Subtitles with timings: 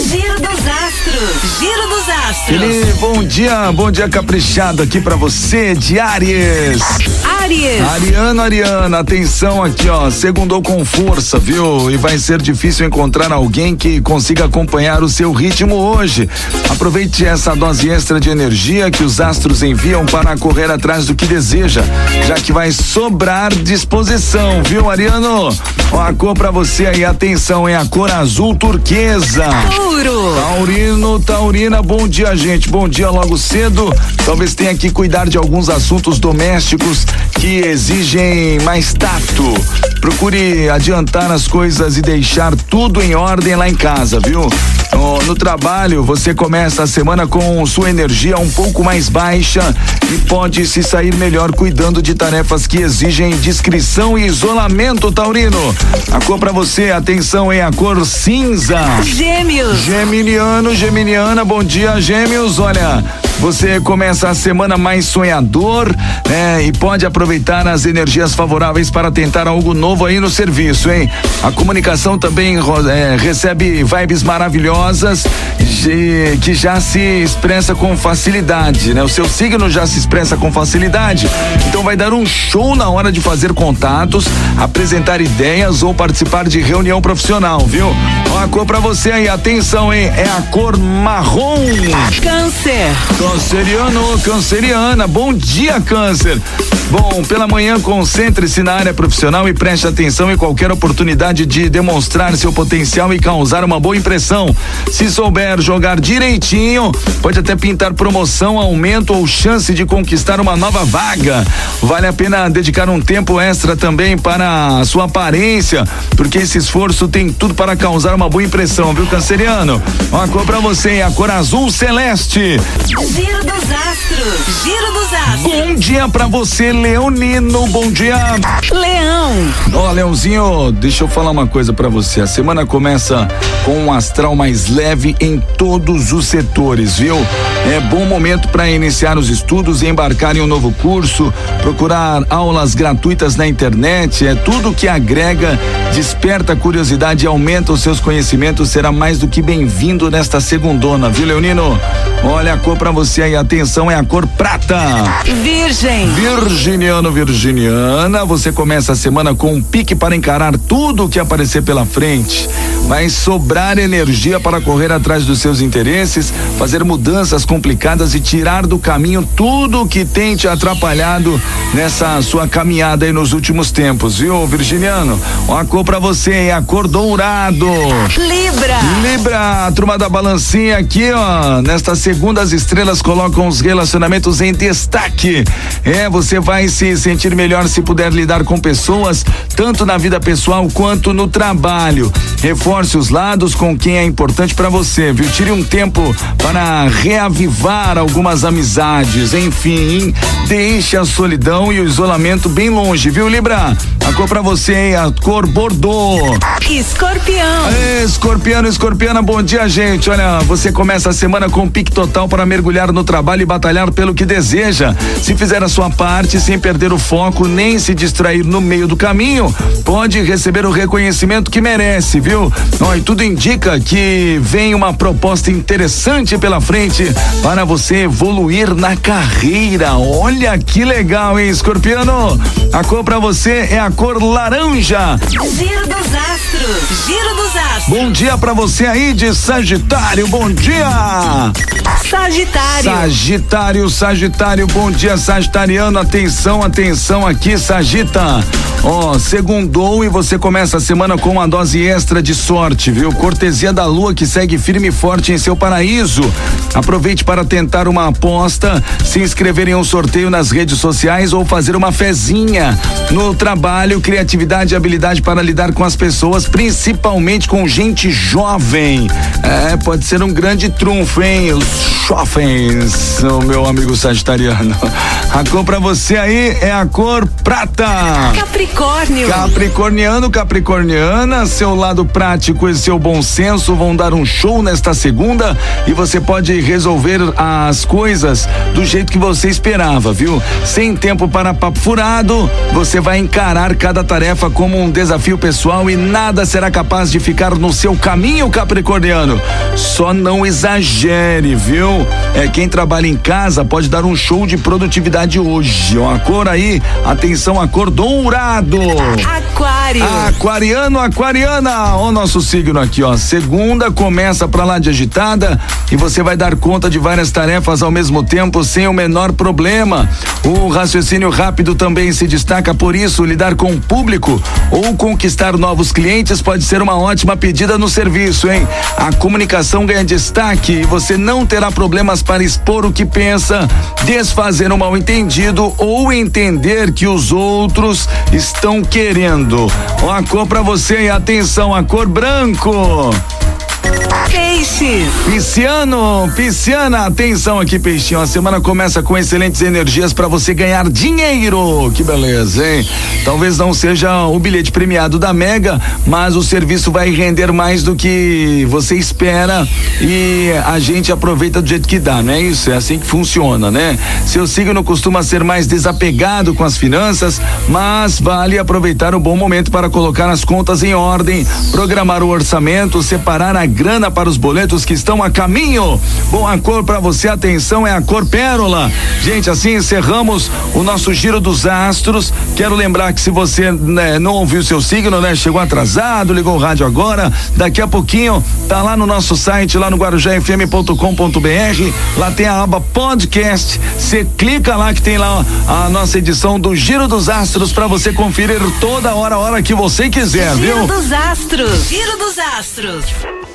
[0.00, 1.58] Giro dos astros.
[1.60, 2.48] Giro dos astros.
[2.48, 6.80] Ele, bom dia, bom dia caprichado aqui pra você, de Aries.
[7.42, 7.82] Aries.
[7.82, 10.10] Ariano, Ariana, atenção aqui, ó.
[10.10, 11.90] Segundou com força, viu?
[11.90, 16.28] E vai ser difícil encontrar alguém que consiga acompanhar o seu ritmo hoje.
[16.70, 21.26] Aproveite essa dose extra de energia que os astros enviam para correr atrás do que
[21.26, 21.82] deseja,
[22.26, 25.50] já que vai sobrar disposição, viu, Ariano?
[25.92, 29.48] Ó, a cor pra você aí, atenção, é a cor azul turquesa.
[29.74, 30.34] Touro.
[30.36, 32.68] Taurino, Taurina, bom dia, gente.
[32.68, 33.92] Bom dia logo cedo.
[34.24, 39.54] Talvez tenha que cuidar de alguns assuntos domésticos que exigem mais tato.
[40.00, 44.48] Procure adiantar as coisas e deixar tudo em ordem lá em casa, viu?
[44.92, 49.74] No, no trabalho, você começa a semana com sua energia um pouco mais baixa
[50.12, 55.74] e pode se sair melhor cuidando de tarefas que exigem discrição e isolamento, Taurino.
[56.10, 58.78] A cor pra você, atenção, é a cor cinza.
[59.04, 59.78] Gêmeos.
[59.80, 62.58] Geminiano, Geminiana, bom dia, Gêmeos.
[62.58, 63.04] Olha,
[63.40, 65.94] você começa a semana mais sonhador,
[66.28, 66.62] né?
[66.62, 71.10] E pode aproveitar as energias favoráveis para tentar algo novo aí no serviço, hein?
[71.42, 75.24] A comunicação também é, recebe vibes maravilhosas
[75.58, 79.02] de- que já se expressa com facilidade, né?
[79.02, 81.28] O seu signo já se expressa com facilidade,
[81.68, 84.26] então vai dar um show na hora de fazer contatos,
[84.58, 87.86] apresentar ideias ou participar de reunião profissional, viu?
[88.32, 90.12] Ó, a cor pra você aí, atenção, hein?
[90.16, 91.56] É a cor marrom.
[92.22, 92.90] Câncer.
[93.30, 96.36] Canceriano, canceriana, bom dia, câncer.
[96.90, 102.36] Bom, pela manhã concentre-se na área profissional e preste atenção em qualquer oportunidade de demonstrar
[102.36, 104.54] seu potencial e causar uma boa impressão.
[104.90, 106.90] Se souber jogar direitinho,
[107.22, 111.46] pode até pintar promoção, aumento ou chance de conquistar uma nova vaga.
[111.80, 115.84] Vale a pena dedicar um tempo extra também para a sua aparência,
[116.16, 119.80] porque esse esforço tem tudo para causar uma boa impressão, viu, canceriano?
[120.10, 122.58] Uma cor pra você, a cor azul celeste.
[123.20, 124.64] Giro dos astros.
[124.64, 125.42] Giro dos astros.
[125.42, 127.66] Bom dia pra você, Leonino.
[127.66, 128.16] Bom dia.
[128.72, 129.34] Leão.
[129.74, 132.22] Ó, Leãozinho, deixa eu falar uma coisa pra você.
[132.22, 133.28] A semana começa
[133.66, 137.16] com um astral mais leve em todos os setores, viu?
[137.70, 142.74] É bom momento para iniciar os estudos e embarcar em um novo curso, procurar aulas
[142.74, 145.60] gratuitas na internet, é tudo que agrega,
[145.94, 151.10] desperta a curiosidade e aumenta os seus conhecimentos, será mais do que bem-vindo nesta segundona,
[151.10, 151.78] viu, Leonino?
[152.22, 154.76] Olha a cor pra você aí, atenção, é a cor prata.
[155.42, 156.06] Virgem.
[156.10, 161.62] Virginiano, Virginiana, você começa a semana com um pique para encarar tudo o que aparecer
[161.62, 162.48] pela frente.
[162.90, 168.80] Vai sobrar energia para correr atrás dos seus interesses, fazer mudanças complicadas e tirar do
[168.80, 171.40] caminho tudo o que tem te atrapalhado
[171.72, 175.20] nessa sua caminhada aí nos últimos tempos, viu, Virginiano?
[175.46, 177.64] Ó, a cor pra você é a cor dourado.
[178.18, 178.80] Libra.
[179.02, 181.62] Libra, a turma da balancinha aqui, ó.
[181.62, 185.44] Nesta segunda, as estrelas colocam os relacionamentos em destaque.
[185.84, 189.24] É, você vai se sentir melhor se puder lidar com pessoas,
[189.54, 192.12] tanto na vida pessoal quanto no trabalho.
[192.80, 195.28] Reforce os lados com quem é importante pra você, viu?
[195.30, 199.34] Tire um tempo para reavivar algumas amizades.
[199.34, 200.14] Enfim,
[200.48, 203.76] deixe a solidão e o isolamento bem longe, viu, Libra?
[204.06, 206.38] A cor pra você é a cor Bordeaux.
[206.70, 207.66] Escorpião.
[207.66, 210.08] Aê, Escorpiano, escorpiana, bom dia, gente.
[210.08, 214.14] Olha, você começa a semana com pique total para mergulhar no trabalho e batalhar pelo
[214.14, 214.94] que deseja.
[215.20, 218.96] Se fizer a sua parte sem perder o foco nem se distrair no meio do
[218.96, 219.54] caminho,
[219.84, 222.50] pode receber o reconhecimento que merece, viu?
[222.80, 227.04] Ó, e tudo indica que vem uma proposta interessante pela frente
[227.42, 229.94] para você evoluir na carreira.
[229.94, 232.40] Olha que legal, hein, escorpiano?
[232.72, 235.18] A cor para você é a cor laranja.
[235.28, 237.06] Giro dos astros.
[237.06, 237.88] Giro dos astros.
[237.88, 241.52] Bom dia pra você aí de Sagitário, bom dia!
[242.08, 242.84] Sagitário.
[242.84, 248.44] Sagitário, Sagitário, bom dia Sagitariano, atenção, atenção aqui Sagita.
[248.82, 252.34] Ó, segundou e você começa a semana com uma dose extra de
[252.90, 253.12] viu?
[253.12, 256.22] Cortesia da lua que segue firme e forte em seu paraíso.
[256.74, 261.74] Aproveite para tentar uma aposta, se inscrever em um sorteio nas redes sociais ou fazer
[261.74, 262.78] uma fezinha.
[263.10, 269.08] No trabalho, criatividade e habilidade para lidar com as pessoas, principalmente com gente jovem.
[269.42, 271.52] É, pode ser um grande trunfo, hein?
[271.52, 274.76] Os jovens, o meu amigo sagitariano.
[275.32, 277.86] A cor pra você aí é a cor prata.
[278.34, 279.28] Capricórnio.
[279.28, 285.56] Capricorniano, Capricorniana, seu lado prático e seu bom senso vão dar um show nesta segunda
[285.86, 290.42] e você pode resolver as coisas do jeito que você esperava, viu?
[290.64, 295.96] Sem tempo para papo furado, você vai encarar cada tarefa como um desafio pessoal e
[295.96, 299.40] nada será capaz de ficar no seu caminho, Capricorniano.
[299.76, 301.99] Só não exagere, viu?
[302.34, 305.98] É quem trabalha em casa pode dar um show de produtividade hoje.
[305.98, 308.78] Ó, a cor aí, atenção, a cor dourado.
[309.24, 310.04] Aquário.
[310.28, 313.16] Aquariano, aquariana, o nosso signo aqui, ó.
[313.16, 315.60] Segunda começa pra lá de agitada
[315.90, 320.08] e você vai dar conta de várias tarefas ao mesmo tempo sem o menor problema.
[320.44, 325.92] O raciocínio rápido também se destaca por isso, lidar com o público ou conquistar novos
[325.92, 328.66] clientes pode ser uma ótima pedida no serviço, hein?
[328.96, 333.66] A comunicação ganha destaque e você não terá problemas para expor o que pensa,
[334.04, 339.66] desfazer um mal entendido ou entender que os outros estão querendo.
[340.02, 342.70] Ó, a cor pra você e atenção, a cor branco.
[344.30, 345.08] Peixes.
[345.26, 348.20] Pisciano, Pisciana, atenção aqui, Peixinho.
[348.20, 351.90] A semana começa com excelentes energias para você ganhar dinheiro.
[351.94, 352.86] Que beleza, hein?
[353.24, 357.96] Talvez não seja o bilhete premiado da Mega, mas o serviço vai render mais do
[357.96, 359.66] que você espera
[360.00, 362.70] e a gente aproveita do jeito que dá, não é isso?
[362.70, 363.98] É assim que funciona, né?
[364.26, 369.70] Seu signo costuma ser mais desapegado com as finanças, mas vale aproveitar o bom momento
[369.70, 374.84] para colocar as contas em ordem, programar o orçamento, separar a grana para os boletos
[374.84, 376.00] que estão a caminho.
[376.30, 378.90] Bom, a cor para você, atenção, é a cor pérola.
[379.22, 382.32] Gente, assim encerramos o nosso giro dos astros.
[382.56, 386.58] Quero lembrar que se você né, não ouviu seu signo, né, chegou atrasado, ligou o
[386.58, 391.92] rádio agora, daqui a pouquinho tá lá no nosso site, lá no guarujafm.com.br.
[392.16, 393.80] Lá tem a aba podcast.
[393.98, 398.12] Você clica lá que tem lá a nossa edição do Giro dos Astros para você
[398.12, 400.86] conferir toda hora, a hora que você quiser, Giro viu?
[400.86, 401.88] dos astros.
[401.88, 403.04] Giro dos astros.